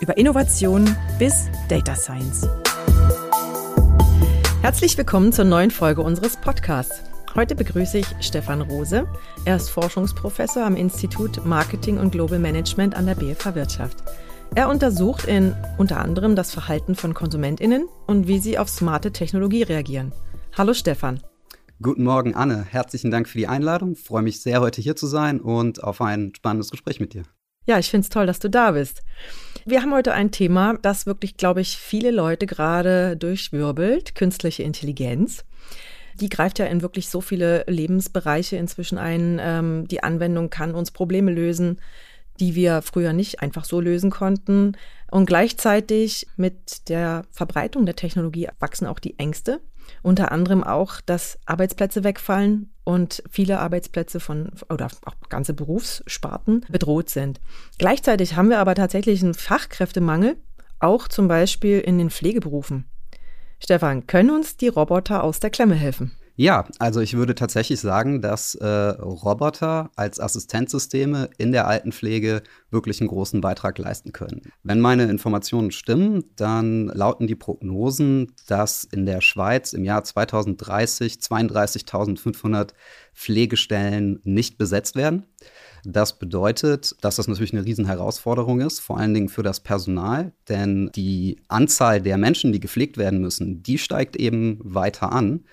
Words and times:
über 0.00 0.16
Innovation 0.16 0.94
bis 1.18 1.48
Data 1.68 1.94
Science. 1.94 2.48
Herzlich 4.62 4.96
willkommen 4.98 5.32
zur 5.32 5.44
neuen 5.44 5.70
Folge 5.70 6.02
unseres 6.02 6.36
Podcasts. 6.36 7.02
Heute 7.34 7.54
begrüße 7.54 7.98
ich 7.98 8.06
Stefan 8.20 8.62
Rose. 8.62 9.06
Er 9.44 9.56
ist 9.56 9.70
Forschungsprofessor 9.70 10.64
am 10.64 10.76
Institut 10.76 11.44
Marketing 11.44 11.98
und 11.98 12.12
Global 12.12 12.38
Management 12.38 12.94
an 12.94 13.06
der 13.06 13.14
BFH 13.14 13.54
Wirtschaft. 13.54 14.02
Er 14.54 14.68
untersucht 14.68 15.24
in 15.24 15.54
unter 15.76 16.00
anderem 16.00 16.36
das 16.36 16.52
Verhalten 16.52 16.94
von 16.94 17.14
KonsumentInnen 17.14 17.88
und 18.06 18.26
wie 18.26 18.38
sie 18.38 18.58
auf 18.58 18.68
smarte 18.68 19.12
Technologie 19.12 19.62
reagieren. 19.62 20.12
Hallo 20.56 20.72
Stefan. 20.72 21.20
Guten 21.82 22.04
Morgen, 22.04 22.34
Anne. 22.34 22.64
Herzlichen 22.64 23.10
Dank 23.10 23.28
für 23.28 23.36
die 23.36 23.48
Einladung. 23.48 23.92
Ich 23.92 24.02
freue 24.02 24.22
mich 24.22 24.40
sehr, 24.40 24.62
heute 24.62 24.80
hier 24.80 24.96
zu 24.96 25.06
sein 25.06 25.40
und 25.40 25.84
auf 25.84 26.00
ein 26.00 26.32
spannendes 26.34 26.70
Gespräch 26.70 27.00
mit 27.00 27.12
dir. 27.12 27.24
Ja, 27.66 27.80
ich 27.80 27.90
finde 27.90 28.04
es 28.04 28.10
toll, 28.10 28.26
dass 28.26 28.38
du 28.38 28.48
da 28.48 28.70
bist. 28.70 29.02
Wir 29.64 29.82
haben 29.82 29.92
heute 29.92 30.12
ein 30.12 30.30
Thema, 30.30 30.78
das 30.80 31.06
wirklich, 31.06 31.36
glaube 31.36 31.60
ich, 31.60 31.76
viele 31.76 32.12
Leute 32.12 32.46
gerade 32.46 33.16
durchwirbelt, 33.16 34.14
künstliche 34.14 34.62
Intelligenz. 34.62 35.44
Die 36.20 36.28
greift 36.28 36.60
ja 36.60 36.66
in 36.66 36.80
wirklich 36.80 37.08
so 37.08 37.20
viele 37.20 37.64
Lebensbereiche 37.66 38.56
inzwischen 38.56 38.98
ein. 38.98 39.40
Ähm, 39.42 39.88
die 39.88 40.04
Anwendung 40.04 40.48
kann 40.48 40.74
uns 40.74 40.92
Probleme 40.92 41.32
lösen, 41.32 41.80
die 42.38 42.54
wir 42.54 42.82
früher 42.82 43.12
nicht 43.12 43.40
einfach 43.40 43.64
so 43.64 43.80
lösen 43.80 44.10
konnten. 44.10 44.76
Und 45.10 45.26
gleichzeitig 45.26 46.28
mit 46.36 46.88
der 46.88 47.24
Verbreitung 47.32 47.84
der 47.84 47.96
Technologie 47.96 48.48
wachsen 48.60 48.86
auch 48.86 49.00
die 49.00 49.18
Ängste. 49.18 49.60
Unter 50.02 50.32
anderem 50.32 50.62
auch, 50.62 51.00
dass 51.00 51.38
Arbeitsplätze 51.46 52.04
wegfallen 52.04 52.70
und 52.84 53.22
viele 53.30 53.58
Arbeitsplätze 53.58 54.20
von 54.20 54.52
oder 54.70 54.88
auch 55.04 55.14
ganze 55.28 55.54
Berufssparten 55.54 56.64
bedroht 56.68 57.10
sind. 57.10 57.40
Gleichzeitig 57.78 58.36
haben 58.36 58.50
wir 58.50 58.58
aber 58.58 58.74
tatsächlich 58.74 59.22
einen 59.22 59.34
Fachkräftemangel, 59.34 60.36
auch 60.78 61.08
zum 61.08 61.28
Beispiel 61.28 61.80
in 61.80 61.98
den 61.98 62.10
Pflegeberufen. 62.10 62.84
Stefan, 63.58 64.06
können 64.06 64.30
uns 64.30 64.56
die 64.56 64.68
Roboter 64.68 65.24
aus 65.24 65.40
der 65.40 65.50
Klemme 65.50 65.74
helfen? 65.74 66.12
Ja, 66.38 66.68
also 66.78 67.00
ich 67.00 67.14
würde 67.14 67.34
tatsächlich 67.34 67.80
sagen, 67.80 68.20
dass 68.20 68.54
äh, 68.56 68.66
Roboter 68.66 69.90
als 69.96 70.20
Assistenzsysteme 70.20 71.30
in 71.38 71.50
der 71.50 71.66
Altenpflege 71.66 72.42
wirklich 72.70 73.00
einen 73.00 73.08
großen 73.08 73.40
Beitrag 73.40 73.78
leisten 73.78 74.12
können. 74.12 74.42
Wenn 74.62 74.80
meine 74.80 75.04
Informationen 75.04 75.70
stimmen, 75.70 76.24
dann 76.36 76.88
lauten 76.88 77.26
die 77.26 77.36
Prognosen, 77.36 78.34
dass 78.46 78.84
in 78.84 79.06
der 79.06 79.22
Schweiz 79.22 79.72
im 79.72 79.84
Jahr 79.84 80.04
2030 80.04 81.14
32.500 81.14 82.72
Pflegestellen 83.14 84.20
nicht 84.24 84.58
besetzt 84.58 84.94
werden. 84.94 85.24
Das 85.84 86.18
bedeutet, 86.18 86.96
dass 87.00 87.16
das 87.16 87.28
natürlich 87.28 87.52
eine 87.52 87.64
Riesenherausforderung 87.64 88.60
ist, 88.60 88.80
vor 88.80 88.98
allen 88.98 89.14
Dingen 89.14 89.28
für 89.28 89.44
das 89.44 89.60
Personal, 89.60 90.32
denn 90.48 90.90
die 90.94 91.40
Anzahl 91.48 92.02
der 92.02 92.18
Menschen, 92.18 92.52
die 92.52 92.60
gepflegt 92.60 92.98
werden 92.98 93.20
müssen, 93.20 93.62
die 93.62 93.78
steigt 93.78 94.16
eben 94.16 94.58
weiter 94.62 95.12
an. 95.12 95.44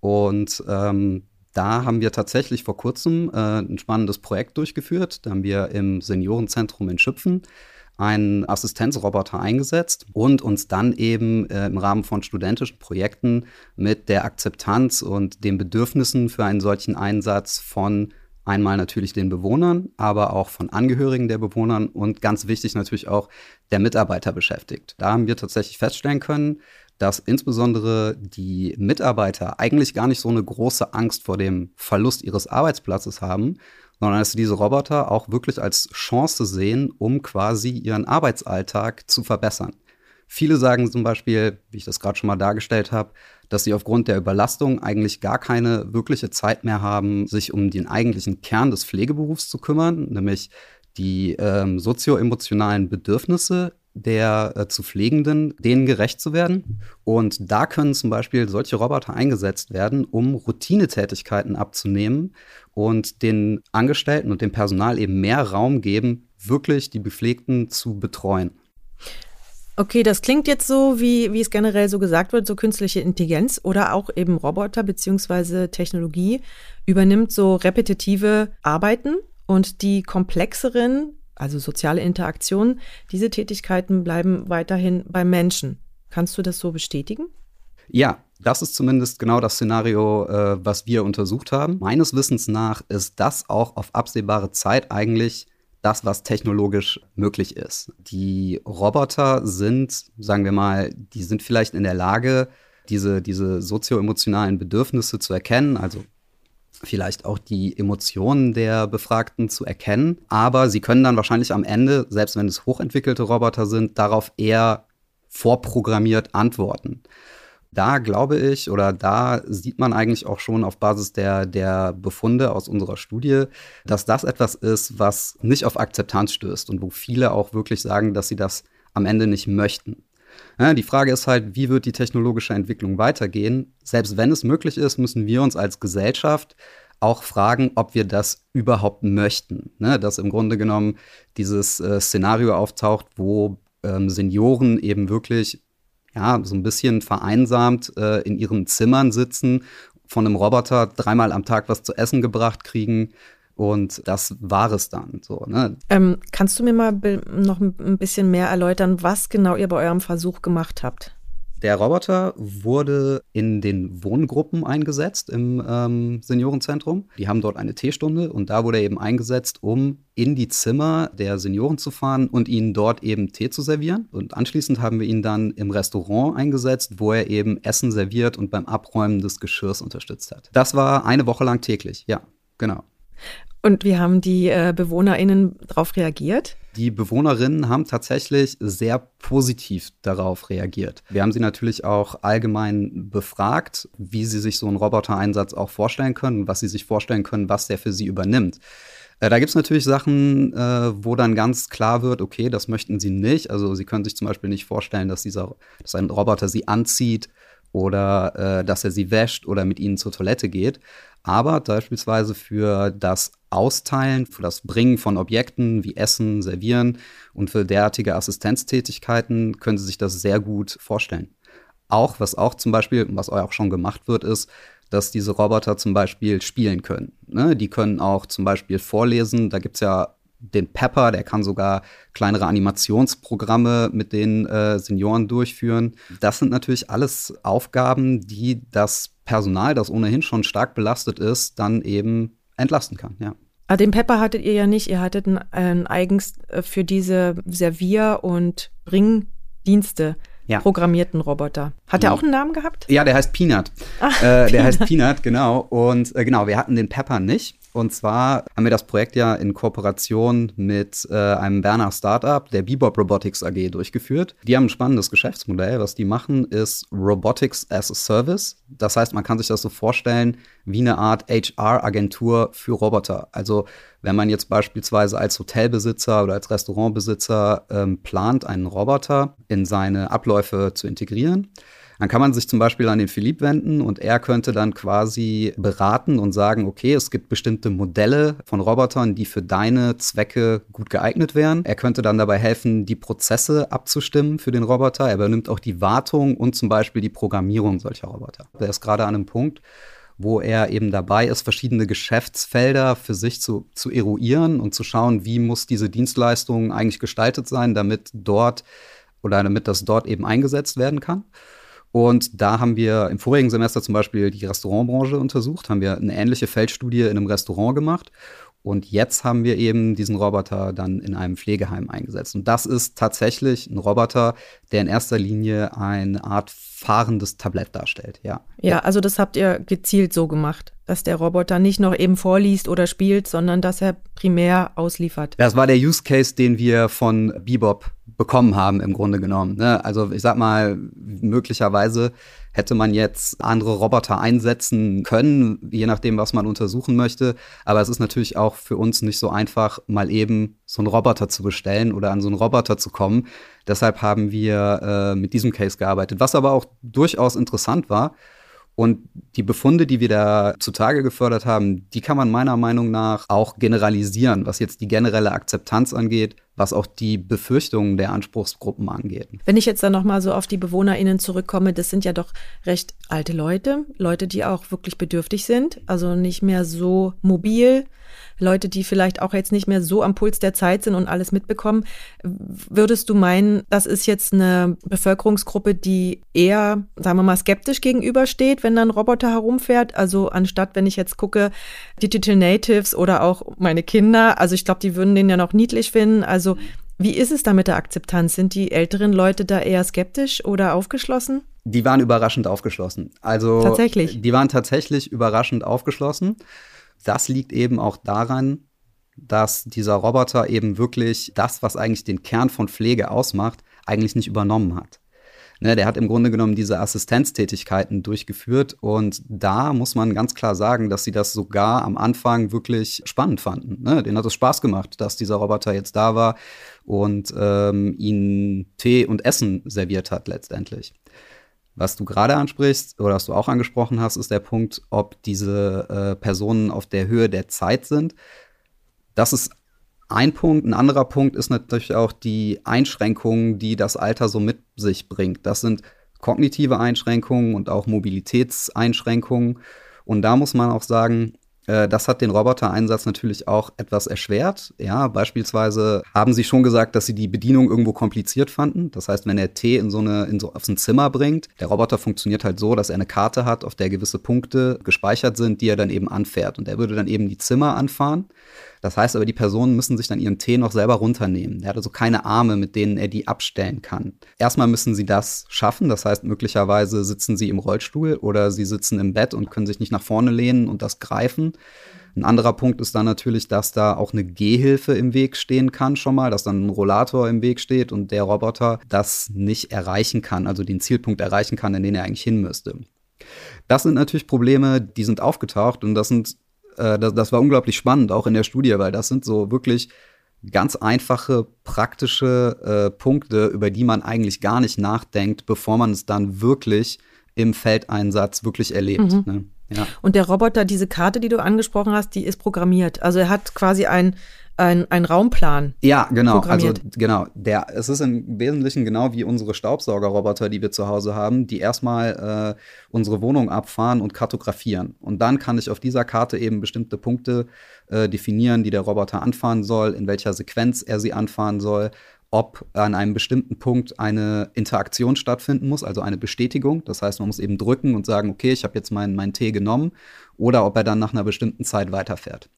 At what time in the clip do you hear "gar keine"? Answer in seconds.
45.22-45.94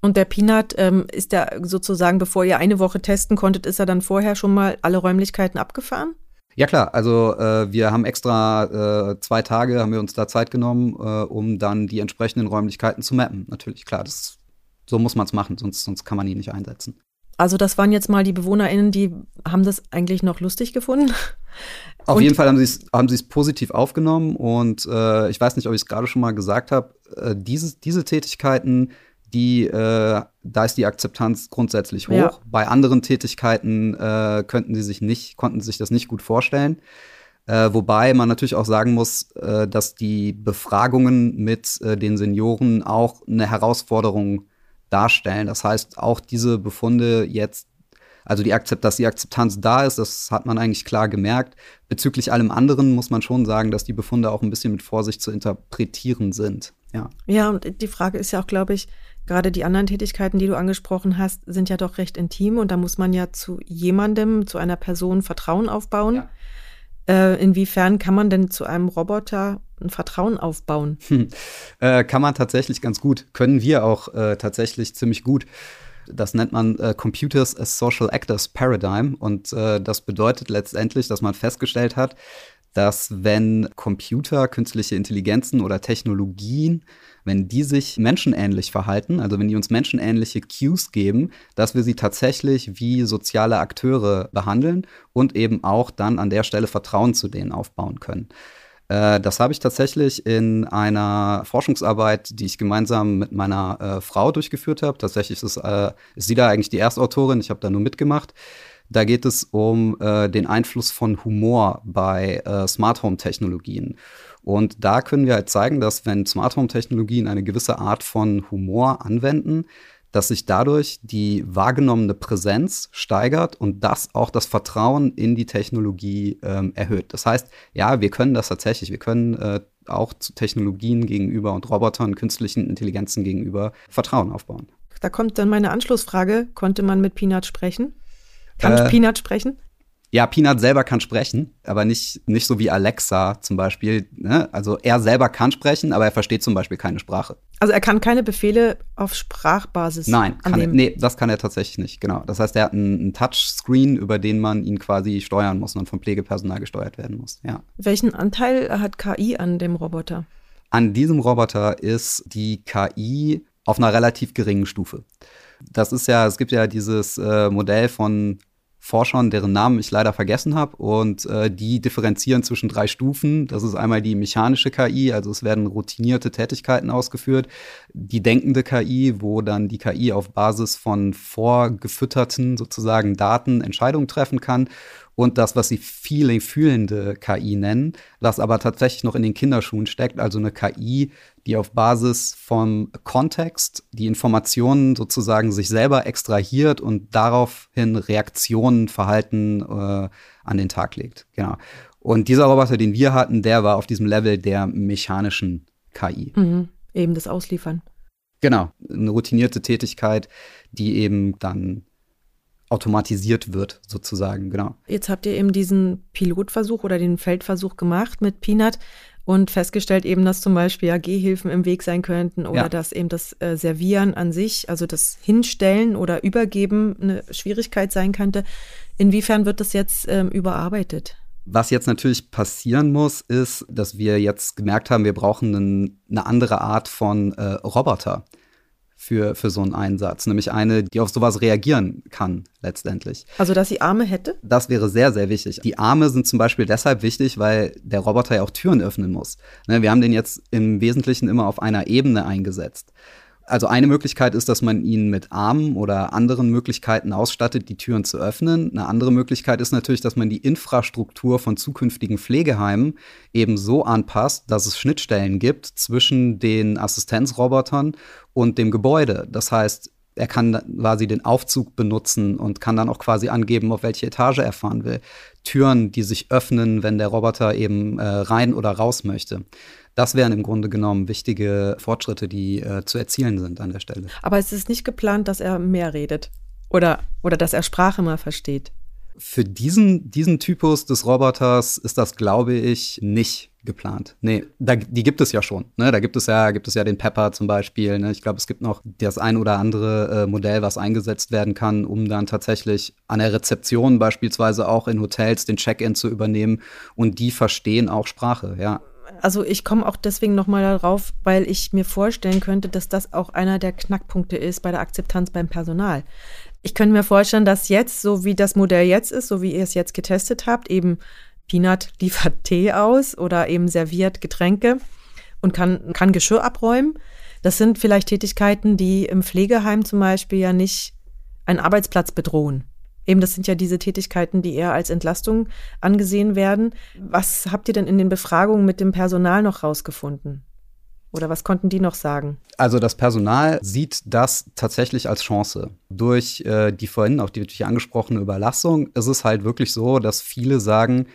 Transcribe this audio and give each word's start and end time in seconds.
Und 0.00 0.16
der 0.16 0.24
Peanut 0.24 0.74
ähm, 0.78 1.06
ist 1.12 1.32
der 1.32 1.60
sozusagen, 1.62 2.18
bevor 2.18 2.44
ihr 2.44 2.58
eine 2.58 2.78
Woche 2.78 3.00
testen 3.00 3.36
konntet, 3.36 3.66
ist 3.66 3.80
er 3.80 3.86
dann 3.86 4.02
vorher 4.02 4.36
schon 4.36 4.54
mal 4.54 4.78
alle 4.82 4.98
Räumlichkeiten 4.98 5.58
abgefahren? 5.58 6.14
Ja 6.54 6.66
klar, 6.66 6.92
also 6.92 7.36
äh, 7.36 7.72
wir 7.72 7.92
haben 7.92 8.04
extra 8.04 9.12
äh, 9.12 9.20
zwei 9.20 9.42
Tage, 9.42 9.80
haben 9.80 9.92
wir 9.92 10.00
uns 10.00 10.12
da 10.12 10.26
Zeit 10.26 10.50
genommen, 10.50 10.94
äh, 10.98 11.22
um 11.22 11.58
dann 11.58 11.86
die 11.86 12.00
entsprechenden 12.00 12.48
Räumlichkeiten 12.48 13.02
zu 13.02 13.14
mappen. 13.14 13.46
Natürlich, 13.48 13.84
klar, 13.84 14.02
das, 14.02 14.38
so 14.88 14.98
muss 14.98 15.14
man 15.14 15.26
es 15.26 15.32
machen, 15.32 15.56
sonst, 15.56 15.84
sonst 15.84 16.04
kann 16.04 16.16
man 16.16 16.26
ihn 16.26 16.38
nicht 16.38 16.52
einsetzen. 16.52 16.98
Also 17.36 17.56
das 17.56 17.78
waren 17.78 17.92
jetzt 17.92 18.08
mal 18.08 18.24
die 18.24 18.32
BewohnerInnen, 18.32 18.90
die 18.90 19.14
haben 19.46 19.62
das 19.62 19.82
eigentlich 19.92 20.24
noch 20.24 20.40
lustig 20.40 20.72
gefunden. 20.72 21.12
Auf 22.06 22.16
und 22.16 22.22
jeden 22.22 22.34
Fall 22.34 22.48
haben 22.48 22.56
sie 22.56 22.64
es 22.64 22.80
haben 22.92 23.08
positiv 23.28 23.70
aufgenommen 23.70 24.34
und 24.34 24.84
äh, 24.86 25.30
ich 25.30 25.40
weiß 25.40 25.54
nicht, 25.54 25.68
ob 25.68 25.74
ich 25.74 25.82
es 25.82 25.86
gerade 25.86 26.08
schon 26.08 26.22
mal 26.22 26.32
gesagt 26.32 26.72
habe, 26.72 26.94
äh, 27.14 27.36
diese, 27.36 27.78
diese 27.78 28.04
Tätigkeiten, 28.04 28.90
die, 29.32 29.66
äh, 29.66 30.22
da 30.42 30.64
ist 30.64 30.76
die 30.76 30.86
Akzeptanz 30.86 31.50
grundsätzlich 31.50 32.08
hoch. 32.08 32.14
Ja. 32.14 32.38
Bei 32.46 32.66
anderen 32.66 33.02
Tätigkeiten 33.02 33.94
äh, 33.94 34.44
könnten 34.46 34.74
sie 34.74 34.82
sich 34.82 35.00
nicht, 35.00 35.36
konnten 35.36 35.60
sich 35.60 35.78
das 35.78 35.90
nicht 35.90 36.08
gut 36.08 36.22
vorstellen. 36.22 36.80
Äh, 37.46 37.72
wobei 37.72 38.12
man 38.12 38.28
natürlich 38.28 38.54
auch 38.54 38.66
sagen 38.66 38.92
muss, 38.92 39.30
äh, 39.32 39.66
dass 39.66 39.94
die 39.94 40.34
Befragungen 40.34 41.36
mit 41.36 41.80
äh, 41.80 41.96
den 41.96 42.18
Senioren 42.18 42.82
auch 42.82 43.26
eine 43.26 43.48
Herausforderung 43.50 44.44
darstellen. 44.90 45.46
Das 45.46 45.64
heißt, 45.64 45.98
auch 45.98 46.20
diese 46.20 46.58
Befunde 46.58 47.24
jetzt, 47.24 47.66
also 48.26 48.42
die 48.42 48.52
Akzept, 48.52 48.84
dass 48.84 48.96
die 48.96 49.06
Akzeptanz 49.06 49.60
da 49.62 49.84
ist, 49.84 49.98
das 49.98 50.30
hat 50.30 50.44
man 50.44 50.58
eigentlich 50.58 50.84
klar 50.84 51.08
gemerkt. 51.08 51.56
Bezüglich 51.88 52.30
allem 52.32 52.50
anderen 52.50 52.94
muss 52.94 53.08
man 53.08 53.22
schon 53.22 53.46
sagen, 53.46 53.70
dass 53.70 53.84
die 53.84 53.94
Befunde 53.94 54.30
auch 54.30 54.42
ein 54.42 54.50
bisschen 54.50 54.72
mit 54.72 54.82
Vorsicht 54.82 55.22
zu 55.22 55.30
interpretieren 55.30 56.32
sind. 56.32 56.74
Ja. 56.92 57.08
Ja, 57.26 57.48
und 57.50 57.80
die 57.80 57.88
Frage 57.88 58.18
ist 58.18 58.30
ja 58.30 58.42
auch, 58.42 58.46
glaube 58.46 58.74
ich, 58.74 58.88
gerade 59.28 59.52
die 59.52 59.64
anderen 59.64 59.86
Tätigkeiten, 59.86 60.38
die 60.38 60.48
du 60.48 60.56
angesprochen 60.56 61.18
hast, 61.18 61.42
sind 61.46 61.68
ja 61.68 61.76
doch 61.76 61.98
recht 61.98 62.16
intim 62.16 62.58
und 62.58 62.72
da 62.72 62.76
muss 62.76 62.98
man 62.98 63.12
ja 63.12 63.32
zu 63.32 63.60
jemandem, 63.64 64.48
zu 64.48 64.58
einer 64.58 64.76
Person 64.76 65.22
Vertrauen 65.22 65.68
aufbauen. 65.68 66.16
Ja. 66.16 66.30
Äh, 67.08 67.42
inwiefern 67.42 67.98
kann 67.98 68.14
man 68.14 68.28
denn 68.28 68.50
zu 68.50 68.64
einem 68.64 68.88
Roboter 68.88 69.60
ein 69.80 69.90
Vertrauen 69.90 70.36
aufbauen? 70.38 70.98
Hm. 71.08 71.28
Äh, 71.80 72.02
kann 72.02 72.22
man 72.22 72.34
tatsächlich 72.34 72.80
ganz 72.80 73.00
gut. 73.00 73.26
Können 73.34 73.62
wir 73.62 73.84
auch 73.84 74.12
äh, 74.12 74.36
tatsächlich 74.36 74.96
ziemlich 74.96 75.22
gut. 75.22 75.46
Das 76.10 76.34
nennt 76.34 76.50
man 76.50 76.76
äh, 76.78 76.92
Computers 76.96 77.56
as 77.56 77.78
Social 77.78 78.08
Actors 78.10 78.48
Paradigm. 78.48 79.14
Und 79.14 79.52
äh, 79.52 79.80
das 79.80 80.00
bedeutet 80.00 80.50
letztendlich, 80.50 81.06
dass 81.06 81.22
man 81.22 81.34
festgestellt 81.34 81.94
hat, 81.94 82.16
dass 82.78 83.24
wenn 83.24 83.68
Computer, 83.76 84.48
künstliche 84.48 84.94
Intelligenzen 84.94 85.60
oder 85.60 85.80
Technologien 85.80 86.84
wenn 87.28 87.46
die 87.46 87.62
sich 87.62 87.98
menschenähnlich 87.98 88.72
verhalten, 88.72 89.20
also 89.20 89.38
wenn 89.38 89.46
die 89.46 89.54
uns 89.54 89.70
menschenähnliche 89.70 90.40
Cues 90.40 90.90
geben, 90.90 91.30
dass 91.54 91.76
wir 91.76 91.84
sie 91.84 91.94
tatsächlich 91.94 92.80
wie 92.80 93.02
soziale 93.02 93.58
Akteure 93.58 94.30
behandeln 94.32 94.86
und 95.12 95.36
eben 95.36 95.62
auch 95.62 95.92
dann 95.92 96.18
an 96.18 96.30
der 96.30 96.42
Stelle 96.42 96.66
Vertrauen 96.66 97.14
zu 97.14 97.28
denen 97.28 97.52
aufbauen 97.52 98.00
können. 98.00 98.28
Äh, 98.88 99.20
das 99.20 99.38
habe 99.38 99.52
ich 99.52 99.60
tatsächlich 99.60 100.24
in 100.26 100.64
einer 100.64 101.42
Forschungsarbeit, 101.44 102.30
die 102.40 102.46
ich 102.46 102.58
gemeinsam 102.58 103.18
mit 103.18 103.32
meiner 103.32 103.78
äh, 103.80 104.00
Frau 104.00 104.32
durchgeführt 104.32 104.82
habe. 104.82 104.98
Tatsächlich 104.98 105.42
ist, 105.42 105.58
äh, 105.58 105.92
ist 106.16 106.26
sie 106.26 106.34
da 106.34 106.48
eigentlich 106.48 106.70
die 106.70 106.78
Erstautorin, 106.78 107.40
ich 107.40 107.50
habe 107.50 107.60
da 107.60 107.70
nur 107.70 107.82
mitgemacht. 107.82 108.32
Da 108.90 109.04
geht 109.04 109.24
es 109.24 109.44
um 109.44 109.96
äh, 110.00 110.28
den 110.28 110.46
Einfluss 110.46 110.90
von 110.90 111.24
Humor 111.24 111.82
bei 111.84 112.42
äh, 112.44 112.66
Smart 112.66 113.02
Home 113.02 113.16
Technologien. 113.16 113.96
Und 114.42 114.82
da 114.82 115.02
können 115.02 115.26
wir 115.26 115.34
halt 115.34 115.50
zeigen, 115.50 115.80
dass 115.80 116.06
wenn 116.06 116.24
Smart 116.24 116.56
Home 116.56 116.68
Technologien 116.68 117.28
eine 117.28 117.42
gewisse 117.42 117.78
Art 117.78 118.02
von 118.02 118.50
Humor 118.50 119.04
anwenden, 119.04 119.66
dass 120.12 120.28
sich 120.28 120.46
dadurch 120.46 121.00
die 121.02 121.44
wahrgenommene 121.46 122.14
Präsenz 122.14 122.88
steigert 122.92 123.56
und 123.56 123.84
das 123.84 124.14
auch 124.14 124.30
das 124.30 124.46
Vertrauen 124.46 125.12
in 125.12 125.34
die 125.34 125.44
Technologie 125.44 126.38
ähm, 126.42 126.72
erhöht. 126.74 127.12
Das 127.12 127.26
heißt, 127.26 127.48
ja, 127.74 128.00
wir 128.00 128.10
können 128.10 128.32
das 128.32 128.48
tatsächlich. 128.48 128.90
Wir 128.90 128.98
können 128.98 129.34
äh, 129.34 129.60
auch 129.86 130.14
zu 130.14 130.32
Technologien 130.32 131.06
gegenüber 131.06 131.52
und 131.52 131.68
Robotern, 131.68 132.14
künstlichen 132.14 132.68
Intelligenzen 132.68 133.24
gegenüber 133.24 133.72
Vertrauen 133.90 134.32
aufbauen. 134.32 134.68
Da 135.00 135.10
kommt 135.10 135.38
dann 135.38 135.48
meine 135.48 135.70
Anschlussfrage. 135.70 136.48
Konnte 136.54 136.82
man 136.82 137.00
mit 137.00 137.14
Peanut 137.14 137.46
sprechen? 137.46 137.92
Kann 138.58 138.72
äh, 138.72 138.88
Peanut 138.88 139.18
sprechen? 139.18 139.58
Ja, 140.10 140.26
Peanut 140.26 140.58
selber 140.58 140.84
kann 140.84 141.00
sprechen, 141.00 141.54
aber 141.64 141.84
nicht, 141.84 142.26
nicht 142.26 142.46
so 142.46 142.58
wie 142.58 142.70
Alexa 142.70 143.42
zum 143.42 143.58
Beispiel. 143.58 144.08
Ne? 144.16 144.48
Also 144.52 144.78
er 144.78 145.00
selber 145.00 145.28
kann 145.28 145.52
sprechen, 145.52 145.92
aber 145.92 146.06
er 146.06 146.12
versteht 146.12 146.42
zum 146.42 146.54
Beispiel 146.54 146.78
keine 146.78 146.98
Sprache. 146.98 147.36
Also 147.60 147.74
er 147.74 147.80
kann 147.80 148.00
keine 148.00 148.22
Befehle 148.22 148.78
auf 148.96 149.14
Sprachbasis 149.14 150.06
Nein, 150.06 150.38
kann 150.38 150.58
er, 150.58 150.66
nee, 150.68 150.96
das 150.98 151.18
kann 151.18 151.28
er 151.28 151.36
tatsächlich 151.36 151.76
nicht, 151.76 152.00
genau. 152.00 152.22
Das 152.26 152.40
heißt, 152.40 152.56
er 152.56 152.64
hat 152.64 152.72
einen, 152.72 152.98
einen, 153.00 153.12
Touchscreen, 153.12 153.96
über 153.96 154.18
den 154.18 154.38
man 154.38 154.64
ihn 154.64 154.78
quasi 154.78 155.20
steuern 155.20 155.58
muss 155.58 155.76
und 155.76 155.88
vom 155.88 156.00
Pflegepersonal 156.00 156.60
gesteuert 156.60 156.96
werden 156.96 157.18
muss, 157.18 157.40
ja. 157.44 157.62
Welchen 157.76 158.14
Anteil 158.14 158.80
hat 158.80 158.96
KI 158.96 159.36
an 159.36 159.58
dem 159.58 159.76
Roboter? 159.76 160.24
An 160.70 160.94
diesem 160.94 161.18
Roboter 161.18 161.82
ist 161.82 162.24
die 162.26 162.62
KI 162.64 163.44
auf 163.64 163.78
einer 163.78 163.92
relativ 163.92 164.32
geringen 164.32 164.64
Stufe. 164.64 165.04
Das 165.70 165.92
ist 165.92 166.06
ja, 166.06 166.26
es 166.26 166.38
gibt 166.38 166.52
ja 166.52 166.66
dieses 166.66 167.18
äh, 167.18 167.50
Modell 167.50 167.88
von 167.88 168.38
Forschern, 168.88 169.30
deren 169.30 169.52
Namen 169.52 169.78
ich 169.78 169.90
leider 169.90 170.14
vergessen 170.14 170.54
habe. 170.54 170.76
Und 170.76 171.26
äh, 171.26 171.50
die 171.50 171.80
differenzieren 171.80 172.42
zwischen 172.42 172.70
drei 172.70 172.86
Stufen. 172.86 173.46
Das 173.46 173.62
ist 173.62 173.74
einmal 173.74 174.00
die 174.00 174.14
mechanische 174.14 174.70
KI, 174.70 175.12
also 175.12 175.30
es 175.30 175.42
werden 175.42 175.66
routinierte 175.66 176.30
Tätigkeiten 176.30 176.88
ausgeführt. 176.88 177.48
Die 177.92 178.22
denkende 178.22 178.62
KI, 178.62 179.20
wo 179.20 179.42
dann 179.42 179.68
die 179.68 179.76
KI 179.76 180.12
auf 180.12 180.30
Basis 180.30 180.74
von 180.76 181.12
vorgefütterten 181.12 182.56
sozusagen 182.56 183.14
Daten 183.14 183.60
Entscheidungen 183.60 184.08
treffen 184.08 184.40
kann 184.40 184.68
und 185.18 185.36
das, 185.36 185.56
was 185.56 185.66
sie 185.66 185.78
Feeling 185.78 186.40
fühlende 186.40 187.16
KI 187.16 187.56
nennen, 187.56 187.94
was 188.20 188.38
aber 188.38 188.60
tatsächlich 188.60 189.02
noch 189.02 189.16
in 189.16 189.24
den 189.24 189.34
Kinderschuhen 189.34 189.88
steckt, 189.88 190.20
also 190.20 190.38
eine 190.38 190.52
KI, 190.52 191.10
die 191.44 191.56
auf 191.56 191.72
Basis 191.72 192.36
vom 192.38 192.92
Kontext 193.02 193.82
die 193.90 194.06
Informationen 194.06 194.94
sozusagen 194.94 195.50
sich 195.50 195.66
selber 195.66 196.06
extrahiert 196.06 196.80
und 196.80 197.16
daraufhin 197.16 197.96
Reaktionen, 197.96 198.86
Verhalten 198.86 199.60
äh, 199.60 200.08
an 200.44 200.56
den 200.56 200.68
Tag 200.68 200.94
legt. 200.94 201.26
Genau. 201.34 201.56
Und 201.98 202.28
dieser 202.28 202.44
Roboter, 202.44 202.76
den 202.76 202.92
wir 202.92 203.12
hatten, 203.12 203.42
der 203.42 203.64
war 203.64 203.74
auf 203.74 203.88
diesem 203.88 204.06
Level 204.06 204.38
der 204.38 204.68
mechanischen 204.68 205.66
KI. 205.94 206.32
Mhm. 206.36 206.68
Eben 206.94 207.14
das 207.14 207.26
Ausliefern. 207.26 207.82
Genau, 208.40 208.70
eine 208.88 209.10
routinierte 209.10 209.62
Tätigkeit, 209.62 210.28
die 210.70 210.98
eben 210.98 211.36
dann 211.40 211.87
automatisiert 212.70 213.52
wird, 213.52 213.80
sozusagen, 213.86 214.50
genau. 214.50 214.74
Jetzt 214.86 215.08
habt 215.08 215.26
ihr 215.26 215.32
eben 215.32 215.52
diesen 215.52 216.04
Pilotversuch 216.12 216.84
oder 216.84 216.98
den 216.98 217.18
Feldversuch 217.18 217.76
gemacht 217.76 218.20
mit 218.20 218.40
Peanut 218.40 218.78
und 219.24 219.50
festgestellt 219.50 220.06
eben, 220.06 220.24
dass 220.24 220.40
zum 220.40 220.54
Beispiel 220.54 220.88
ja 220.88 220.96
Gehhilfen 220.96 221.50
im 221.50 221.66
Weg 221.66 221.82
sein 221.82 222.00
könnten 222.00 222.46
oder 222.46 222.62
ja. 222.62 222.68
dass 222.70 222.92
eben 222.92 223.10
das 223.10 223.36
äh, 223.40 223.56
Servieren 223.56 224.14
an 224.14 224.32
sich, 224.32 224.70
also 224.70 224.86
das 224.86 225.18
Hinstellen 225.20 225.96
oder 225.96 226.24
Übergeben 226.24 226.96
eine 226.98 227.24
Schwierigkeit 227.30 227.92
sein 227.92 228.12
könnte. 228.12 228.44
Inwiefern 228.96 229.44
wird 229.44 229.60
das 229.60 229.74
jetzt 229.74 230.06
ähm, 230.08 230.28
überarbeitet? 230.30 231.16
Was 231.44 231.68
jetzt 231.68 231.86
natürlich 231.86 232.30
passieren 232.30 232.90
muss, 232.92 233.20
ist, 233.20 233.66
dass 233.68 233.98
wir 233.98 234.20
jetzt 234.20 234.56
gemerkt 234.56 234.90
haben, 234.90 235.04
wir 235.04 235.14
brauchen 235.14 235.54
einen, 235.54 236.00
eine 236.10 236.24
andere 236.24 236.62
Art 236.62 236.88
von 236.88 237.32
äh, 237.32 237.42
Roboter 237.54 238.24
für, 239.08 239.34
für 239.34 239.48
so 239.48 239.62
einen 239.62 239.74
Einsatz, 239.74 240.26
nämlich 240.26 240.52
eine, 240.52 240.82
die 240.82 241.00
auf 241.00 241.08
sowas 241.08 241.40
reagieren 241.40 242.02
kann, 242.10 242.44
letztendlich. 242.60 243.24
Also, 243.38 243.54
dass 243.54 243.70
sie 243.70 243.80
Arme 243.80 244.04
hätte? 244.04 244.36
Das 244.42 244.68
wäre 244.68 244.90
sehr, 244.90 245.12
sehr 245.12 245.30
wichtig. 245.30 245.60
Die 245.62 245.78
Arme 245.78 246.10
sind 246.10 246.26
zum 246.26 246.38
Beispiel 246.38 246.66
deshalb 246.66 247.02
wichtig, 247.02 247.38
weil 247.38 247.72
der 247.82 248.00
Roboter 248.00 248.34
ja 248.34 248.42
auch 248.42 248.50
Türen 248.50 248.82
öffnen 248.82 249.10
muss. 249.10 249.38
Ne, 249.66 249.80
wir 249.80 249.90
haben 249.90 250.02
den 250.02 250.12
jetzt 250.12 250.42
im 250.50 250.82
Wesentlichen 250.82 251.28
immer 251.28 251.46
auf 251.46 251.62
einer 251.62 251.86
Ebene 251.86 252.26
eingesetzt. 252.26 252.92
Also 253.48 253.66
eine 253.66 253.86
Möglichkeit 253.86 254.34
ist, 254.34 254.48
dass 254.48 254.60
man 254.60 254.82
ihn 254.82 255.08
mit 255.08 255.32
Armen 255.32 255.76
oder 255.76 256.12
anderen 256.12 256.50
Möglichkeiten 256.50 257.14
ausstattet, 257.14 257.68
die 257.68 257.78
Türen 257.78 258.04
zu 258.04 258.18
öffnen. 258.18 258.70
Eine 258.72 258.86
andere 258.86 259.10
Möglichkeit 259.10 259.60
ist 259.60 259.72
natürlich, 259.72 260.02
dass 260.02 260.16
man 260.16 260.28
die 260.28 260.36
Infrastruktur 260.36 261.38
von 261.38 261.56
zukünftigen 261.56 262.18
Pflegeheimen 262.18 262.98
eben 263.32 263.56
so 263.56 263.84
anpasst, 263.84 264.50
dass 264.50 264.66
es 264.66 264.78
Schnittstellen 264.78 265.38
gibt 265.38 265.66
zwischen 265.66 266.38
den 266.38 266.76
Assistenzrobotern 266.76 267.96
und 268.34 268.58
dem 268.58 268.70
Gebäude. 268.70 269.26
Das 269.30 269.50
heißt, 269.50 269.90
er 270.18 270.26
kann 270.26 270.60
quasi 270.78 271.06
den 271.06 271.24
Aufzug 271.24 271.76
benutzen 271.76 272.36
und 272.36 272.60
kann 272.60 272.76
dann 272.76 272.88
auch 272.88 272.98
quasi 272.98 273.28
angeben, 273.28 273.72
auf 273.72 273.82
welche 273.82 274.06
Etage 274.06 274.38
er 274.38 274.52
fahren 274.52 274.84
will. 274.84 275.00
Türen, 275.44 275.92
die 275.92 276.02
sich 276.02 276.30
öffnen, 276.30 276.82
wenn 276.82 276.98
der 276.98 277.08
Roboter 277.08 277.54
eben 277.54 277.98
äh, 277.98 278.04
rein 278.04 278.52
oder 278.52 278.72
raus 278.72 279.04
möchte. 279.04 279.44
Das 279.98 280.14
wären 280.14 280.30
im 280.30 280.44
Grunde 280.44 280.68
genommen 280.68 281.08
wichtige 281.08 281.76
Fortschritte, 281.80 282.28
die 282.28 282.62
äh, 282.62 282.84
zu 282.84 282.98
erzielen 282.98 283.40
sind 283.40 283.60
an 283.60 283.72
der 283.72 283.80
Stelle. 283.80 284.06
Aber 284.22 284.38
es 284.38 284.52
ist 284.52 284.68
nicht 284.68 284.84
geplant, 284.84 285.26
dass 285.26 285.40
er 285.40 285.58
mehr 285.58 285.92
redet 285.92 286.30
oder, 286.68 287.00
oder 287.20 287.36
dass 287.36 287.52
er 287.52 287.64
Sprache 287.64 288.00
mal 288.00 288.16
versteht. 288.16 288.70
Für 289.16 289.42
diesen, 289.42 290.08
diesen 290.08 290.38
Typus 290.38 290.86
des 290.86 291.04
Roboters 291.04 291.78
ist 291.78 291.98
das, 291.98 292.14
glaube 292.14 292.54
ich, 292.54 293.00
nicht 293.02 293.50
geplant. 293.64 294.14
Nee, 294.20 294.44
da, 294.60 294.76
die 294.76 295.02
gibt 295.02 295.20
es 295.20 295.32
ja 295.32 295.42
schon. 295.42 295.64
Ne? 295.76 295.90
Da 295.90 295.98
gibt 295.98 296.14
es 296.14 296.26
ja, 296.26 296.52
gibt 296.52 296.68
es 296.68 296.74
ja 296.74 296.84
den 296.84 296.96
Pepper 296.96 297.32
zum 297.32 297.48
Beispiel. 297.48 297.98
Ne? 297.98 298.12
Ich 298.12 298.22
glaube, 298.22 298.38
es 298.38 298.46
gibt 298.46 298.60
noch 298.60 298.82
das 298.84 299.18
ein 299.18 299.36
oder 299.36 299.58
andere 299.58 300.22
äh, 300.22 300.26
Modell, 300.28 300.62
was 300.62 300.78
eingesetzt 300.78 301.32
werden 301.32 301.54
kann, 301.54 301.84
um 301.84 302.08
dann 302.08 302.26
tatsächlich 302.26 302.94
an 303.08 303.18
der 303.18 303.32
Rezeption 303.32 303.98
beispielsweise 303.98 304.68
auch 304.68 304.86
in 304.86 305.00
Hotels 305.00 305.44
den 305.44 305.56
Check-in 305.56 305.96
zu 305.96 306.08
übernehmen. 306.08 306.62
Und 306.94 307.18
die 307.18 307.32
verstehen 307.32 307.88
auch 307.88 308.06
Sprache, 308.06 308.56
ja 308.60 308.80
also 309.22 309.44
ich 309.44 309.64
komme 309.64 309.86
auch 309.86 309.96
deswegen 309.96 310.34
nochmal 310.34 310.62
darauf, 310.62 311.12
weil 311.24 311.48
ich 311.48 311.72
mir 311.72 311.84
vorstellen 311.84 312.40
könnte, 312.40 312.68
dass 312.68 312.88
das 312.88 313.12
auch 313.12 313.30
einer 313.30 313.58
der 313.58 313.72
Knackpunkte 313.72 314.36
ist 314.36 314.60
bei 314.60 314.70
der 314.70 314.80
Akzeptanz 314.80 315.30
beim 315.30 315.48
Personal. 315.48 316.04
Ich 316.62 316.74
könnte 316.74 316.92
mir 316.92 317.04
vorstellen, 317.04 317.44
dass 317.44 317.68
jetzt, 317.68 318.02
so 318.02 318.24
wie 318.24 318.34
das 318.34 318.56
Modell 318.56 318.86
jetzt 318.86 319.12
ist, 319.12 319.28
so 319.28 319.42
wie 319.42 319.54
ihr 319.54 319.62
es 319.62 319.74
jetzt 319.74 319.94
getestet 319.94 320.46
habt, 320.46 320.70
eben 320.70 320.98
Peanut 321.48 321.90
liefert 322.00 322.34
Tee 322.44 322.72
aus 322.72 323.16
oder 323.16 323.48
eben 323.48 323.68
serviert 323.68 324.20
Getränke 324.20 324.78
und 325.40 325.52
kann, 325.52 325.92
kann 325.92 326.12
Geschirr 326.12 326.44
abräumen. 326.44 326.94
Das 327.42 327.58
sind 327.58 327.78
vielleicht 327.78 328.08
Tätigkeiten, 328.08 328.76
die 328.76 329.06
im 329.06 329.22
Pflegeheim 329.22 329.84
zum 329.84 330.00
Beispiel 330.00 330.38
ja 330.38 330.52
nicht 330.52 330.94
einen 331.46 331.60
Arbeitsplatz 331.60 332.12
bedrohen. 332.12 332.64
Eben, 333.08 333.22
das 333.22 333.34
sind 333.34 333.46
ja 333.46 333.54
diese 333.54 333.78
Tätigkeiten, 333.78 334.42
die 334.42 334.54
eher 334.54 334.74
als 334.74 334.90
Entlastung 334.90 335.48
angesehen 335.80 336.36
werden. 336.36 336.74
Was 337.00 337.48
habt 337.50 337.66
ihr 337.68 337.72
denn 337.72 337.86
in 337.86 337.96
den 337.96 338.10
Befragungen 338.10 338.66
mit 338.66 338.80
dem 338.80 338.92
Personal 338.92 339.42
noch 339.42 339.62
rausgefunden? 339.62 340.42
Oder 341.10 341.30
was 341.30 341.42
konnten 341.42 341.70
die 341.70 341.80
noch 341.80 341.94
sagen? 341.94 342.36
Also 342.58 342.78
das 342.78 342.96
Personal 342.96 343.60
sieht 343.62 344.02
das 344.04 344.50
tatsächlich 344.56 345.08
als 345.08 345.22
Chance. 345.22 345.70
Durch 345.88 346.42
äh, 346.42 346.70
die 346.70 346.86
vorhin 346.86 347.20
auch 347.20 347.30
die, 347.30 347.46
die 347.46 347.64
angesprochene 347.64 348.20
Überlassung 348.20 348.88
ist 348.88 349.06
es 349.06 349.24
halt 349.24 349.42
wirklich 349.42 349.72
so, 349.72 350.00
dass 350.00 350.20
viele 350.20 350.60
sagen, 350.60 351.06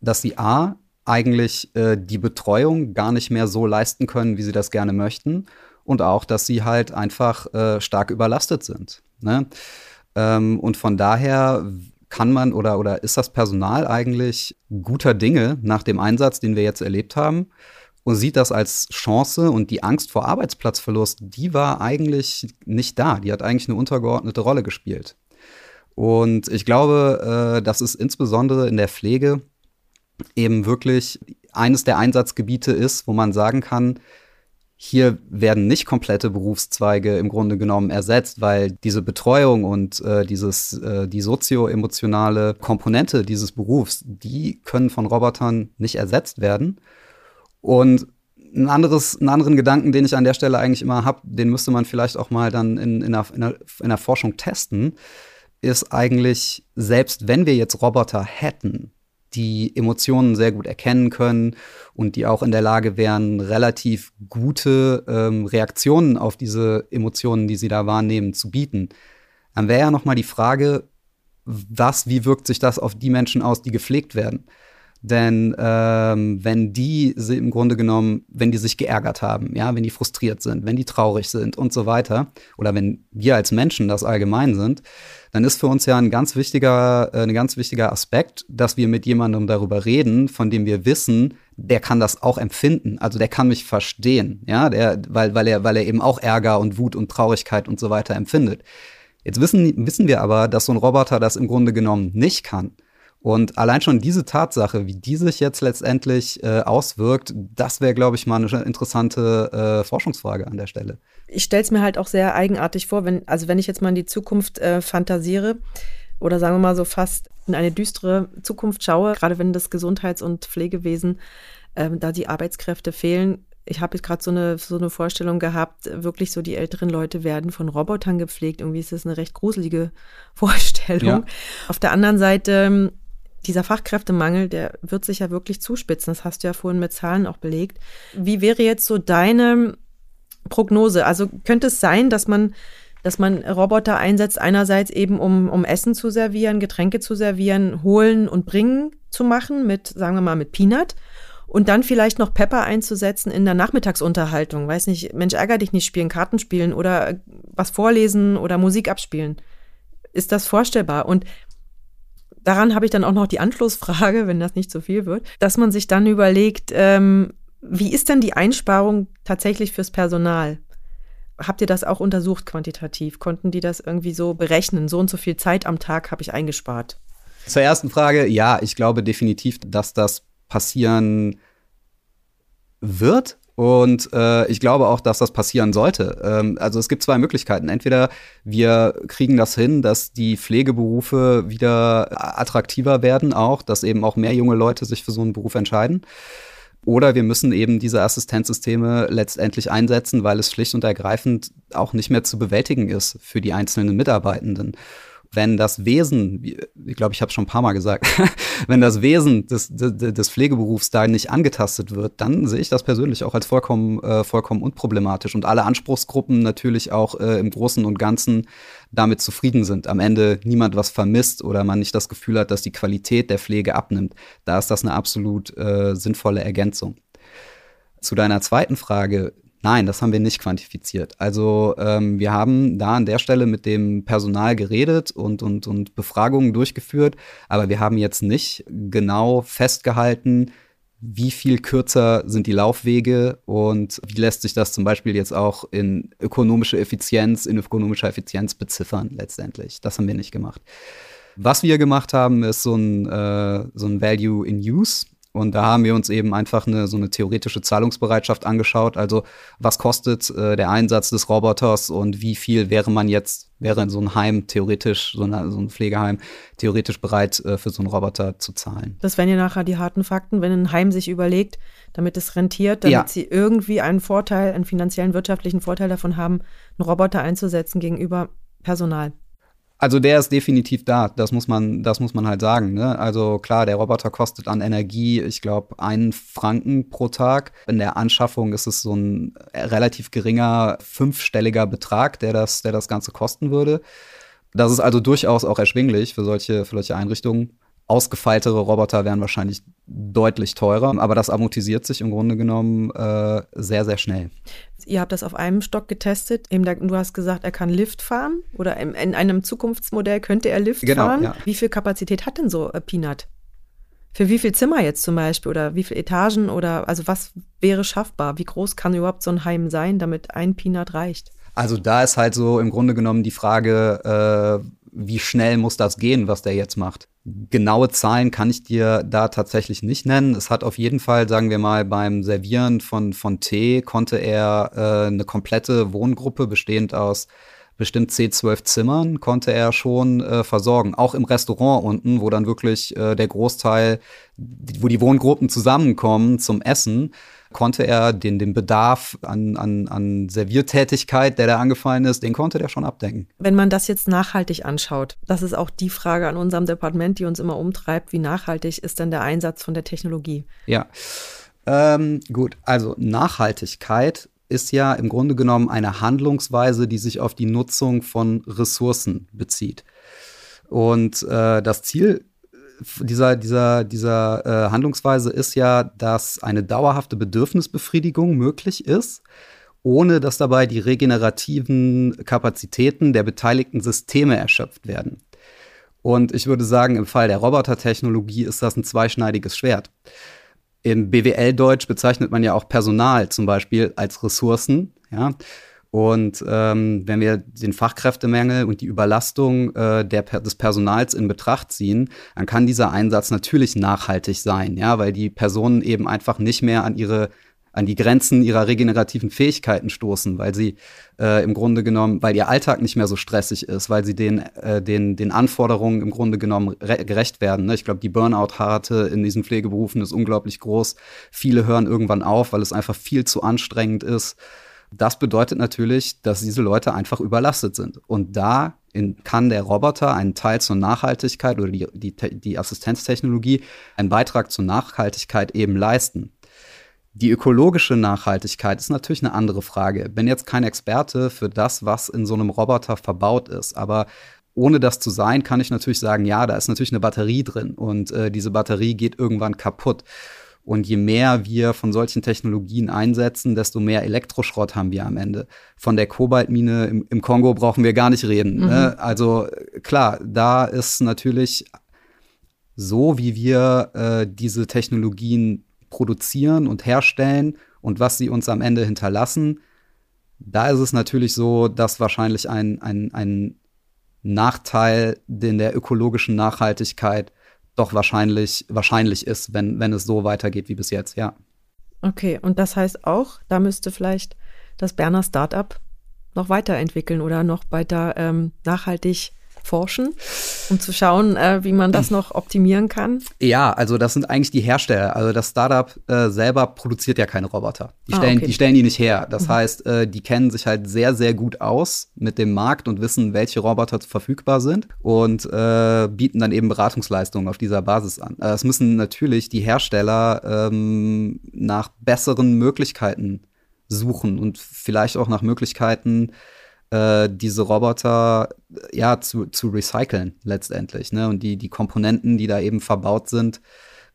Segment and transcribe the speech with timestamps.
[0.00, 4.52] dass sie A, eigentlich äh, die Betreuung gar nicht mehr so leisten können, wie sie
[4.52, 5.46] das gerne möchten.
[5.84, 9.02] Und auch, dass sie halt einfach äh, stark überlastet sind.
[9.20, 9.46] Ne?
[10.14, 11.64] Ähm, und von daher
[12.08, 16.62] kann man oder, oder ist das Personal eigentlich guter Dinge nach dem Einsatz, den wir
[16.62, 17.46] jetzt erlebt haben?
[18.02, 23.20] Und sieht das als Chance und die Angst vor Arbeitsplatzverlust, die war eigentlich nicht da.
[23.20, 25.16] Die hat eigentlich eine untergeordnete Rolle gespielt.
[25.94, 29.42] Und ich glaube, äh, das ist insbesondere in der Pflege
[30.34, 31.20] eben wirklich
[31.52, 34.00] eines der Einsatzgebiete ist, wo man sagen kann,
[34.82, 40.72] hier werden nicht komplette Berufszweige im Grunde genommen ersetzt, weil diese Betreuung und äh, dieses,
[40.72, 46.80] äh, die sozioemotionale Komponente dieses Berufs, die können von Robotern nicht ersetzt werden.
[47.60, 48.06] Und
[48.54, 51.70] ein anderes, einen anderen Gedanken, den ich an der Stelle eigentlich immer habe, den müsste
[51.70, 54.94] man vielleicht auch mal dann in, in, der, in, der, in der Forschung testen,
[55.60, 58.92] ist eigentlich, selbst wenn wir jetzt Roboter hätten,
[59.34, 61.56] die Emotionen sehr gut erkennen können
[61.94, 67.56] und die auch in der Lage wären, relativ gute ähm, Reaktionen auf diese Emotionen, die
[67.56, 68.88] sie da wahrnehmen, zu bieten.
[69.54, 70.84] Dann wäre ja noch mal die Frage,
[71.44, 74.44] was, wie wirkt sich das auf die Menschen aus, die gepflegt werden?
[75.02, 79.90] Denn ähm, wenn die im Grunde genommen, wenn die sich geärgert haben, ja, wenn die
[79.90, 84.04] frustriert sind, wenn die traurig sind und so weiter, oder wenn wir als Menschen das
[84.04, 84.82] allgemein sind,
[85.32, 88.88] dann ist für uns ja ein ganz wichtiger, äh, ein ganz wichtiger Aspekt, dass wir
[88.88, 92.98] mit jemandem darüber reden, von dem wir wissen, der kann das auch empfinden.
[92.98, 96.58] Also der kann mich verstehen, ja, der, weil, weil er, weil er eben auch Ärger
[96.58, 98.62] und Wut und Traurigkeit und so weiter empfindet.
[99.24, 102.72] Jetzt wissen, wissen wir aber, dass so ein Roboter das im Grunde genommen nicht kann.
[103.22, 108.16] Und allein schon diese Tatsache, wie die sich jetzt letztendlich äh, auswirkt, das wäre, glaube
[108.16, 110.98] ich, mal eine interessante äh, Forschungsfrage an der Stelle.
[111.26, 113.90] Ich stelle es mir halt auch sehr eigenartig vor, wenn, also wenn ich jetzt mal
[113.90, 115.58] in die Zukunft äh, fantasiere
[116.18, 120.22] oder sagen wir mal so fast in eine düstere Zukunft schaue, gerade wenn das Gesundheits-
[120.22, 121.20] und Pflegewesen,
[121.76, 125.90] ähm, da die Arbeitskräfte fehlen, ich habe jetzt gerade so eine, so eine Vorstellung gehabt,
[125.92, 128.60] wirklich so die älteren Leute werden von Robotern gepflegt.
[128.60, 129.92] Irgendwie ist das eine recht gruselige
[130.34, 131.06] Vorstellung.
[131.06, 131.24] Ja.
[131.68, 132.92] Auf der anderen Seite
[133.46, 136.12] dieser Fachkräftemangel, der wird sich ja wirklich zuspitzen.
[136.12, 137.78] Das hast du ja vorhin mit Zahlen auch belegt.
[138.14, 139.76] Wie wäre jetzt so deine
[140.48, 141.06] Prognose?
[141.06, 142.54] Also könnte es sein, dass man,
[143.02, 148.28] dass man Roboter einsetzt, einerseits eben um, um Essen zu servieren, Getränke zu servieren, holen
[148.28, 150.94] und bringen zu machen mit, sagen wir mal, mit Peanut.
[151.46, 154.68] Und dann vielleicht noch Pepper einzusetzen in der Nachmittagsunterhaltung.
[154.68, 159.36] Weiß nicht, Mensch, ärger dich nicht spielen, Karten spielen oder was vorlesen oder Musik abspielen.
[160.12, 161.06] Ist das vorstellbar?
[161.06, 161.24] Und
[162.44, 165.56] daran habe ich dann auch noch die Anschlussfrage, wenn das nicht zu viel wird, dass
[165.56, 170.58] man sich dann überlegt, ähm, wie ist denn die Einsparung tatsächlich fürs Personal?
[171.38, 173.18] Habt ihr das auch untersucht quantitativ?
[173.18, 174.88] Konnten die das irgendwie so berechnen?
[174.88, 176.98] So und so viel Zeit am Tag habe ich eingespart.
[177.46, 181.38] Zur ersten Frage, ja, ich glaube definitiv, dass das passieren
[182.80, 183.38] wird.
[183.60, 186.18] Und äh, ich glaube auch, dass das passieren sollte.
[186.24, 187.68] Ähm, also es gibt zwei Möglichkeiten.
[187.68, 188.08] Entweder
[188.42, 194.32] wir kriegen das hin, dass die Pflegeberufe wieder attraktiver werden, auch, dass eben auch mehr
[194.32, 196.06] junge Leute sich für so einen Beruf entscheiden.
[196.86, 202.08] Oder wir müssen eben diese Assistenzsysteme letztendlich einsetzen, weil es schlicht und ergreifend auch nicht
[202.08, 204.72] mehr zu bewältigen ist für die einzelnen Mitarbeitenden
[205.32, 208.04] wenn das Wesen, ich glaube, ich habe schon ein paar Mal gesagt,
[208.66, 212.82] wenn das Wesen des, des, des, Pflegeberufs da nicht angetastet wird, dann sehe ich das
[212.82, 217.84] persönlich auch als vollkommen, äh, vollkommen unproblematisch und alle Anspruchsgruppen natürlich auch äh, im Großen
[217.84, 218.48] und Ganzen
[218.90, 219.86] damit zufrieden sind.
[219.86, 223.38] Am Ende niemand was vermisst oder man nicht das Gefühl hat, dass die Qualität der
[223.38, 224.14] Pflege abnimmt.
[224.44, 226.96] Da ist das eine absolut äh, sinnvolle Ergänzung.
[228.00, 231.20] Zu deiner zweiten Frage, Nein, das haben wir nicht quantifiziert.
[231.20, 235.94] Also ähm, wir haben da an der Stelle mit dem Personal geredet und, und, und
[235.94, 237.16] Befragungen durchgeführt,
[237.48, 240.52] aber wir haben jetzt nicht genau festgehalten,
[241.00, 245.64] wie viel kürzer sind die Laufwege und wie lässt sich das zum Beispiel jetzt auch
[245.70, 249.80] in ökonomische Effizienz, in ökonomischer Effizienz beziffern letztendlich.
[249.80, 250.60] Das haben wir nicht gemacht.
[251.36, 255.06] Was wir gemacht haben, ist so ein, äh, so ein Value in Use.
[255.32, 258.96] Und da haben wir uns eben einfach eine, so eine theoretische Zahlungsbereitschaft angeschaut.
[258.96, 259.22] Also
[259.60, 264.00] was kostet äh, der Einsatz des Roboters und wie viel wäre man jetzt, wäre so
[264.00, 266.18] ein Heim theoretisch, so, eine, so ein Pflegeheim
[266.56, 268.96] theoretisch bereit äh, für so einen Roboter zu zahlen.
[269.00, 271.60] Das wären ja nachher die harten Fakten, wenn ein Heim sich überlegt,
[271.92, 273.06] damit es rentiert, damit ja.
[273.06, 276.40] sie irgendwie einen Vorteil, einen finanziellen, wirtschaftlichen Vorteil davon haben,
[276.76, 278.30] einen Roboter einzusetzen gegenüber
[278.64, 279.12] Personal.
[279.80, 282.74] Also der ist definitiv da, das muss man, das muss man halt sagen.
[282.74, 282.98] Ne?
[282.98, 287.52] Also klar, der Roboter kostet an Energie, ich glaube, einen Franken pro Tag.
[287.66, 292.88] In der Anschaffung ist es so ein relativ geringer fünfstelliger Betrag, der das, der das
[292.88, 293.80] Ganze kosten würde.
[294.52, 297.58] Das ist also durchaus auch erschwinglich für solche, für solche Einrichtungen.
[297.86, 303.86] Ausgefeiltere Roboter wären wahrscheinlich deutlich teurer, aber das amortisiert sich im Grunde genommen äh, sehr,
[303.86, 304.30] sehr schnell.
[304.86, 306.46] Ihr habt das auf einem Stock getestet.
[306.50, 310.48] Eben da, du hast gesagt, er kann Lift fahren oder in, in einem Zukunftsmodell könnte
[310.48, 311.22] er Lift genau, fahren.
[311.22, 311.34] Ja.
[311.44, 313.28] Wie viel Kapazität hat denn so äh, Peanut?
[314.12, 317.84] Für wie viel Zimmer jetzt zum Beispiel oder wie viele Etagen oder also was wäre
[317.84, 318.38] schaffbar?
[318.38, 321.30] Wie groß kann überhaupt so ein Heim sein, damit ein Peanut reicht?
[321.54, 325.96] Also da ist halt so im Grunde genommen die Frage, äh, wie schnell muss das
[325.96, 327.08] gehen, was der jetzt macht.
[327.24, 330.34] Genaue Zahlen kann ich dir da tatsächlich nicht nennen.
[330.34, 334.70] Es hat auf jeden Fall, sagen wir mal, beim Servieren von, von Tee konnte er
[334.74, 337.28] äh, eine komplette Wohngruppe bestehend aus
[337.80, 340.94] bestimmt C12 Zimmern konnte er schon äh, versorgen.
[340.94, 344.00] Auch im Restaurant unten, wo dann wirklich äh, der Großteil,
[344.36, 347.14] wo die Wohngruppen zusammenkommen zum Essen,
[347.52, 352.58] konnte er den, den Bedarf an, an, an Serviertätigkeit, der da angefallen ist, den konnte
[352.58, 353.26] der schon abdenken.
[353.38, 357.24] Wenn man das jetzt nachhaltig anschaut, das ist auch die Frage an unserem Departement, die
[357.24, 360.44] uns immer umtreibt, wie nachhaltig ist denn der Einsatz von der Technologie?
[360.66, 360.86] Ja.
[361.66, 367.46] Ähm, gut, also Nachhaltigkeit ist ja im Grunde genommen eine Handlungsweise, die sich auf die
[367.46, 369.84] Nutzung von Ressourcen bezieht.
[370.68, 372.24] Und äh, das Ziel
[373.00, 379.22] dieser, dieser, dieser äh, Handlungsweise ist ja, dass eine dauerhafte Bedürfnisbefriedigung möglich ist,
[379.82, 385.22] ohne dass dabei die regenerativen Kapazitäten der beteiligten Systeme erschöpft werden.
[386.02, 389.90] Und ich würde sagen, im Fall der Robotertechnologie ist das ein zweischneidiges Schwert.
[390.82, 394.94] Im BWL-Deutsch bezeichnet man ja auch Personal zum Beispiel als Ressourcen.
[395.10, 395.34] Ja?
[395.90, 401.72] Und ähm, wenn wir den Fachkräftemangel und die Überlastung äh, der, des Personals in Betracht
[401.72, 406.62] ziehen, dann kann dieser Einsatz natürlich nachhaltig sein, ja, weil die Personen eben einfach nicht
[406.62, 407.30] mehr an ihre
[407.72, 410.76] an die Grenzen ihrer regenerativen Fähigkeiten stoßen, weil sie
[411.20, 414.40] äh, im Grunde genommen, weil ihr Alltag nicht mehr so stressig ist, weil sie den,
[414.56, 417.66] äh, den, den Anforderungen im Grunde genommen gerecht werden.
[417.66, 417.74] Ne?
[417.74, 420.96] Ich glaube, die Burnout-Rate in diesen Pflegeberufen ist unglaublich groß.
[421.30, 424.36] Viele hören irgendwann auf, weil es einfach viel zu anstrengend ist.
[424.92, 428.00] Das bedeutet natürlich, dass diese Leute einfach überlastet sind.
[428.08, 433.62] Und da in, kann der Roboter einen Teil zur Nachhaltigkeit oder die, die, die Assistenztechnologie
[433.96, 436.32] einen Beitrag zur Nachhaltigkeit eben leisten.
[437.12, 440.08] Die ökologische Nachhaltigkeit ist natürlich eine andere Frage.
[440.08, 444.06] Bin jetzt kein Experte für das, was in so einem Roboter verbaut ist, aber
[444.54, 447.74] ohne das zu sein, kann ich natürlich sagen, ja, da ist natürlich eine Batterie drin
[447.74, 450.04] und äh, diese Batterie geht irgendwann kaputt.
[450.64, 455.46] Und je mehr wir von solchen Technologien einsetzen, desto mehr Elektroschrott haben wir am Ende.
[455.76, 458.56] Von der Kobaltmine im, im Kongo brauchen wir gar nicht reden.
[458.56, 458.64] Ne?
[458.64, 458.70] Mhm.
[458.70, 458.98] Ne?
[458.98, 459.48] Also
[459.82, 461.64] klar, da ist natürlich
[462.76, 468.84] so, wie wir äh, diese Technologien produzieren und herstellen und was sie uns am Ende
[468.84, 469.60] hinterlassen,
[470.38, 473.56] da ist es natürlich so, dass wahrscheinlich ein, ein, ein
[474.22, 477.32] Nachteil in der ökologischen Nachhaltigkeit
[477.76, 481.34] doch wahrscheinlich, wahrscheinlich ist, wenn, wenn es so weitergeht wie bis jetzt, ja.
[482.02, 484.36] Okay, und das heißt auch, da müsste vielleicht
[484.76, 485.78] das Berner Startup
[486.34, 490.14] noch weiterentwickeln oder noch weiter ähm, nachhaltig forschen,
[490.68, 493.22] um zu schauen, äh, wie man das noch optimieren kann?
[493.40, 495.16] Ja, also das sind eigentlich die Hersteller.
[495.16, 497.92] Also das Startup äh, selber produziert ja keine Roboter.
[498.08, 498.46] Die, ah, stellen, okay.
[498.46, 499.26] die stellen die nicht her.
[499.30, 499.52] Das mhm.
[499.52, 503.32] heißt, äh, die kennen sich halt sehr, sehr gut aus mit dem Markt und wissen,
[503.32, 508.36] welche Roboter verfügbar sind und äh, bieten dann eben Beratungsleistungen auf dieser Basis an.
[508.40, 513.42] Äh, es müssen natürlich die Hersteller ähm, nach besseren Möglichkeiten
[513.88, 516.30] suchen und vielleicht auch nach Möglichkeiten,
[516.90, 518.48] äh, diese Roboter
[518.92, 521.12] ja zu, zu recyceln letztendlich.
[521.12, 521.28] Ne?
[521.28, 523.60] Und die, die Komponenten, die da eben verbaut sind,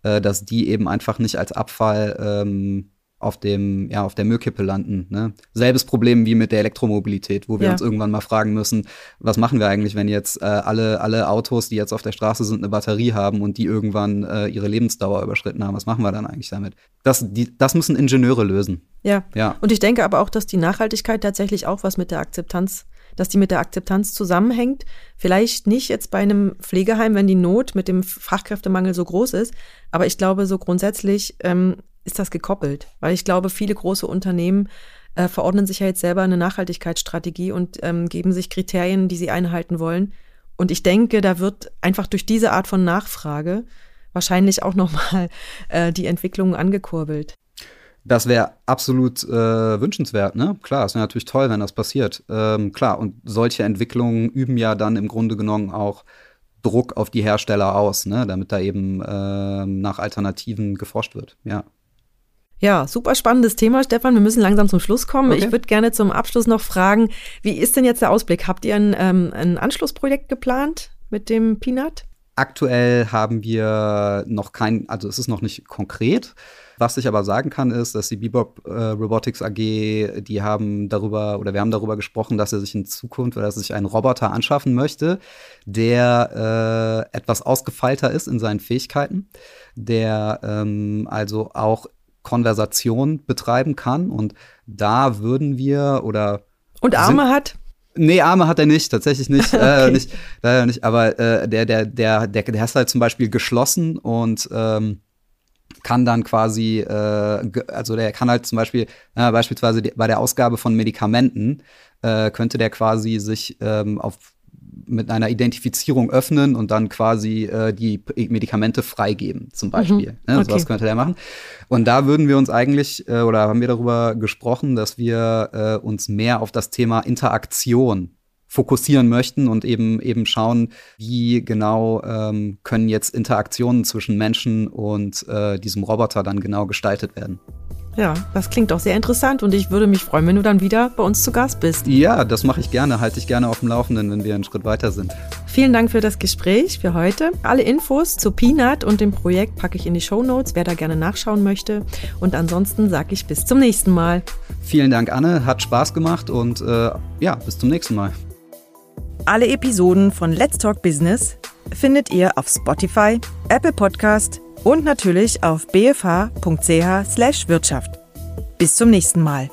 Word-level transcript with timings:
äh, 0.03 0.21
dass 0.21 0.45
die 0.45 0.69
eben 0.69 0.87
einfach 0.87 1.19
nicht 1.19 1.37
als 1.37 1.51
Abfall 1.51 2.17
ähm, 2.19 2.91
auf 3.25 3.37
dem, 3.37 3.89
ja, 3.89 4.03
auf 4.03 4.15
der 4.15 4.23
Müllkippe 4.25 4.63
landen. 4.63 5.07
Ne? 5.09 5.33
Selbes 5.53 5.83
Problem 5.83 6.25
wie 6.25 6.35
mit 6.35 6.51
der 6.51 6.59
Elektromobilität, 6.59 7.49
wo 7.49 7.59
wir 7.59 7.67
ja. 7.67 7.71
uns 7.71 7.81
irgendwann 7.81 8.11
mal 8.11 8.21
fragen 8.21 8.53
müssen, 8.53 8.87
was 9.19 9.37
machen 9.37 9.59
wir 9.59 9.67
eigentlich, 9.67 9.95
wenn 9.95 10.07
jetzt 10.07 10.41
äh, 10.41 10.45
alle, 10.45 11.01
alle 11.01 11.27
Autos, 11.27 11.69
die 11.69 11.75
jetzt 11.75 11.91
auf 11.91 12.01
der 12.01 12.11
Straße 12.11 12.43
sind, 12.45 12.59
eine 12.59 12.69
Batterie 12.69 13.13
haben 13.13 13.41
und 13.41 13.57
die 13.57 13.65
irgendwann 13.65 14.23
äh, 14.23 14.47
ihre 14.47 14.67
Lebensdauer 14.67 15.23
überschritten 15.23 15.63
haben? 15.63 15.75
Was 15.75 15.85
machen 15.85 16.03
wir 16.03 16.11
dann 16.11 16.27
eigentlich 16.27 16.49
damit? 16.49 16.75
Das, 17.03 17.25
die, 17.27 17.57
das 17.57 17.73
müssen 17.73 17.95
Ingenieure 17.95 18.43
lösen. 18.43 18.81
Ja. 19.03 19.23
ja. 19.33 19.55
Und 19.61 19.71
ich 19.71 19.79
denke 19.79 20.03
aber 20.03 20.19
auch, 20.19 20.29
dass 20.29 20.45
die 20.45 20.57
Nachhaltigkeit 20.57 21.21
tatsächlich 21.21 21.67
auch 21.67 21.83
was 21.83 21.97
mit 21.97 22.11
der 22.11 22.19
Akzeptanz 22.19 22.85
dass 23.15 23.29
die 23.29 23.37
mit 23.37 23.51
der 23.51 23.59
Akzeptanz 23.59 24.13
zusammenhängt. 24.13 24.85
Vielleicht 25.17 25.67
nicht 25.67 25.89
jetzt 25.89 26.11
bei 26.11 26.19
einem 26.19 26.55
Pflegeheim, 26.61 27.15
wenn 27.15 27.27
die 27.27 27.35
Not 27.35 27.75
mit 27.75 27.87
dem 27.87 28.03
Fachkräftemangel 28.03 28.93
so 28.93 29.05
groß 29.05 29.33
ist, 29.33 29.53
aber 29.91 30.05
ich 30.05 30.17
glaube, 30.17 30.45
so 30.45 30.57
grundsätzlich 30.57 31.35
ähm, 31.41 31.77
ist 32.03 32.19
das 32.19 32.31
gekoppelt, 32.31 32.87
weil 32.99 33.13
ich 33.13 33.25
glaube, 33.25 33.49
viele 33.49 33.75
große 33.75 34.05
Unternehmen 34.05 34.69
äh, 35.15 35.27
verordnen 35.27 35.65
sich 35.65 35.79
ja 35.79 35.87
jetzt 35.87 36.01
selber 36.01 36.21
eine 36.21 36.37
Nachhaltigkeitsstrategie 36.37 37.51
und 37.51 37.79
ähm, 37.81 38.07
geben 38.07 38.31
sich 38.31 38.49
Kriterien, 38.49 39.07
die 39.07 39.17
sie 39.17 39.31
einhalten 39.31 39.79
wollen. 39.79 40.13
Und 40.57 40.71
ich 40.71 40.83
denke, 40.83 41.21
da 41.21 41.39
wird 41.39 41.71
einfach 41.81 42.07
durch 42.07 42.25
diese 42.25 42.51
Art 42.51 42.67
von 42.67 42.83
Nachfrage 42.83 43.65
wahrscheinlich 44.13 44.63
auch 44.63 44.75
nochmal 44.75 45.29
äh, 45.69 45.91
die 45.91 46.05
Entwicklung 46.05 46.55
angekurbelt. 46.55 47.35
Das 48.07 48.27
wäre 48.27 48.53
absolut 48.67 49.23
äh, 49.23 49.81
wünschenswert, 49.81 50.35
ne? 50.35 50.55
Klar, 50.61 50.85
es 50.85 50.93
wäre 50.93 51.03
natürlich 51.03 51.25
toll, 51.25 51.49
wenn 51.49 51.59
das 51.59 51.71
passiert. 51.71 52.23
Ähm, 52.29 52.71
klar, 52.71 52.99
und 52.99 53.15
solche 53.23 53.63
Entwicklungen 53.63 54.29
üben 54.29 54.57
ja 54.57 54.75
dann 54.75 54.95
im 54.95 55.07
Grunde 55.07 55.35
genommen 55.35 55.71
auch 55.71 56.05
Druck 56.65 56.97
auf 56.97 57.09
die 57.09 57.21
Hersteller 57.21 57.75
aus, 57.75 58.05
ne? 58.05 58.25
damit 58.27 58.51
da 58.51 58.59
eben 58.59 59.01
äh, 59.01 59.65
nach 59.65 59.99
Alternativen 59.99 60.75
geforscht 60.75 61.15
wird, 61.15 61.37
ja. 61.43 61.63
Ja, 62.59 62.87
super 62.87 63.15
spannendes 63.15 63.57
Thema, 63.57 63.83
Stefan. 63.83 64.13
Wir 64.13 64.21
müssen 64.21 64.41
langsam 64.41 64.69
zum 64.69 64.79
Schluss 64.79 65.07
kommen. 65.07 65.31
Okay. 65.31 65.45
Ich 65.45 65.51
würde 65.51 65.67
gerne 65.67 65.91
zum 65.91 66.11
Abschluss 66.11 66.47
noch 66.47 66.61
fragen, 66.61 67.09
wie 67.41 67.57
ist 67.57 67.75
denn 67.75 67.83
jetzt 67.83 68.01
der 68.01 68.11
Ausblick? 68.11 68.47
Habt 68.47 68.63
ihr 68.63 68.75
ein, 68.75 68.95
ähm, 68.97 69.31
ein 69.33 69.57
Anschlussprojekt 69.57 70.29
geplant 70.29 70.91
mit 71.09 71.29
dem 71.29 71.59
Peanut? 71.59 72.05
Aktuell 72.35 73.07
haben 73.11 73.43
wir 73.43 74.25
noch 74.27 74.51
kein, 74.51 74.89
also 74.89 75.07
es 75.07 75.19
ist 75.19 75.27
noch 75.27 75.41
nicht 75.41 75.67
konkret. 75.67 76.35
Was 76.77 76.97
ich 76.97 77.07
aber 77.07 77.23
sagen 77.23 77.49
kann, 77.49 77.71
ist, 77.71 77.95
dass 77.95 78.09
die 78.09 78.17
Bebop 78.17 78.61
äh, 78.65 78.71
Robotics 78.71 79.41
AG, 79.41 79.53
die 79.55 80.41
haben 80.41 80.89
darüber 80.89 81.39
oder 81.39 81.53
wir 81.53 81.61
haben 81.61 81.71
darüber 81.71 81.95
gesprochen, 81.95 82.37
dass 82.37 82.51
er 82.51 82.59
sich 82.59 82.75
in 82.75 82.85
Zukunft 82.85 83.37
oder 83.37 83.45
dass 83.45 83.55
er 83.55 83.61
sich 83.61 83.73
einen 83.73 83.85
Roboter 83.85 84.31
anschaffen 84.31 84.73
möchte, 84.73 85.19
der 85.65 87.07
äh, 87.13 87.17
etwas 87.17 87.41
ausgefeilter 87.41 88.11
ist 88.11 88.27
in 88.27 88.39
seinen 88.39 88.59
Fähigkeiten, 88.59 89.29
der 89.75 90.41
ähm, 90.43 91.07
also 91.09 91.51
auch 91.53 91.85
Konversation 92.23 93.25
betreiben 93.25 93.77
kann. 93.77 94.09
Und 94.09 94.33
da 94.65 95.19
würden 95.19 95.57
wir 95.57 96.01
oder. 96.03 96.41
Und 96.81 96.95
Arme 96.95 97.29
hat? 97.29 97.55
Nee, 97.97 98.21
Arme 98.21 98.47
hat 98.47 98.59
er 98.59 98.65
nicht, 98.65 98.91
tatsächlich 98.91 99.29
nicht. 99.29 99.53
Äh, 99.53 99.57
okay. 99.57 99.87
äh, 99.87 99.91
nicht 99.91 100.11
leider 100.41 100.65
nicht. 100.65 100.83
Aber 100.83 101.17
äh, 101.19 101.47
der, 101.47 101.65
der, 101.65 101.85
der, 101.85 102.27
der, 102.27 102.43
der 102.43 102.63
ist 102.63 102.75
halt 102.75 102.89
zum 102.89 102.99
Beispiel 102.99 103.29
geschlossen 103.29 103.97
und 103.97 104.49
ähm, 104.51 105.01
kann 105.83 106.05
dann 106.05 106.23
quasi, 106.23 106.79
äh, 106.79 107.51
also 107.67 107.95
der 107.95 108.11
kann 108.11 108.29
halt 108.29 108.45
zum 108.45 108.57
Beispiel, 108.57 108.87
äh, 109.15 109.31
beispielsweise 109.31 109.81
bei 109.95 110.07
der 110.07 110.19
Ausgabe 110.19 110.57
von 110.57 110.75
Medikamenten, 110.75 111.63
äh, 112.01 112.31
könnte 112.31 112.57
der 112.57 112.69
quasi 112.69 113.19
sich 113.19 113.57
ähm, 113.61 114.01
auf 114.01 114.34
mit 114.85 115.09
einer 115.09 115.29
Identifizierung 115.29 116.09
öffnen 116.11 116.55
und 116.55 116.71
dann 116.71 116.89
quasi 116.89 117.45
äh, 117.45 117.73
die 117.73 118.03
Medikamente 118.29 118.83
freigeben, 118.83 119.49
zum 119.53 119.71
Beispiel. 119.71 120.13
Mhm. 120.27 120.33
Ne? 120.33 120.39
Okay. 120.39 120.51
was 120.51 120.65
könnte 120.65 120.85
der 120.85 120.95
machen. 120.95 121.15
Und 121.67 121.85
da 121.85 122.05
würden 122.05 122.27
wir 122.27 122.37
uns 122.37 122.49
eigentlich, 122.49 123.07
äh, 123.07 123.21
oder 123.21 123.41
haben 123.41 123.61
wir 123.61 123.67
darüber 123.67 124.15
gesprochen, 124.15 124.75
dass 124.75 124.97
wir 124.97 125.49
äh, 125.53 125.85
uns 125.85 126.09
mehr 126.09 126.41
auf 126.41 126.51
das 126.51 126.69
Thema 126.69 126.99
Interaktion 127.01 128.11
fokussieren 128.47 129.09
möchten 129.09 129.47
und 129.47 129.65
eben 129.65 129.99
eben 130.01 130.25
schauen, 130.25 130.69
wie 130.97 131.43
genau 131.43 132.01
ähm, 132.03 132.59
können 132.63 132.87
jetzt 132.87 133.13
Interaktionen 133.13 133.83
zwischen 133.83 134.17
Menschen 134.17 134.67
und 134.67 135.27
äh, 135.27 135.59
diesem 135.59 135.83
Roboter 135.83 136.23
dann 136.23 136.39
genau 136.39 136.65
gestaltet 136.65 137.15
werden. 137.15 137.39
Ja, 137.97 138.13
das 138.33 138.49
klingt 138.49 138.71
doch 138.71 138.79
sehr 138.79 138.95
interessant 138.95 139.41
und 139.41 139.53
ich 139.53 139.71
würde 139.71 139.87
mich 139.87 140.03
freuen, 140.03 140.27
wenn 140.27 140.35
du 140.35 140.41
dann 140.41 140.59
wieder 140.59 140.89
bei 140.89 141.03
uns 141.03 141.23
zu 141.23 141.31
Gast 141.31 141.61
bist. 141.61 141.87
Ja, 141.87 142.25
das 142.25 142.43
mache 142.43 142.59
ich 142.59 142.69
gerne, 142.69 142.99
halte 142.99 143.19
ich 143.19 143.27
gerne 143.27 143.47
auf 143.47 143.61
dem 143.61 143.69
Laufenden, 143.69 144.11
wenn 144.11 144.23
wir 144.25 144.35
einen 144.35 144.43
Schritt 144.43 144.65
weiter 144.65 144.91
sind. 144.91 145.13
Vielen 145.45 145.71
Dank 145.71 145.91
für 145.91 146.01
das 146.01 146.19
Gespräch 146.19 146.79
für 146.79 146.93
heute. 146.93 147.31
Alle 147.43 147.61
Infos 147.61 148.17
zu 148.17 148.31
Peanut 148.31 148.83
und 148.83 148.99
dem 148.99 149.11
Projekt 149.11 149.55
packe 149.55 149.77
ich 149.77 149.87
in 149.87 149.93
die 149.93 150.01
Show 150.01 150.23
Notes, 150.23 150.55
wer 150.55 150.65
da 150.65 150.73
gerne 150.73 150.97
nachschauen 150.97 151.41
möchte. 151.43 151.85
Und 152.19 152.35
ansonsten 152.35 152.89
sage 152.89 153.13
ich 153.13 153.25
bis 153.27 153.45
zum 153.45 153.59
nächsten 153.59 153.91
Mal. 153.91 154.23
Vielen 154.61 154.91
Dank, 154.91 155.09
Anne, 155.11 155.45
hat 155.45 155.61
Spaß 155.61 155.93
gemacht 155.93 156.29
und 156.29 156.59
äh, 156.59 156.91
ja, 157.21 157.35
bis 157.35 157.57
zum 157.57 157.69
nächsten 157.69 157.95
Mal. 157.95 158.11
Alle 159.23 159.47
Episoden 159.47 160.11
von 160.11 160.33
Let's 160.33 160.57
Talk 160.57 160.81
Business 160.81 161.37
findet 161.73 162.11
ihr 162.11 162.37
auf 162.37 162.49
Spotify, 162.49 163.19
Apple 163.47 163.73
Podcast 163.73 164.41
und 164.65 164.83
natürlich 164.83 165.41
auf 165.43 165.67
bfh.ch/wirtschaft. 165.67 167.99
Bis 168.57 168.75
zum 168.75 168.89
nächsten 168.89 169.21
Mal. 169.21 169.49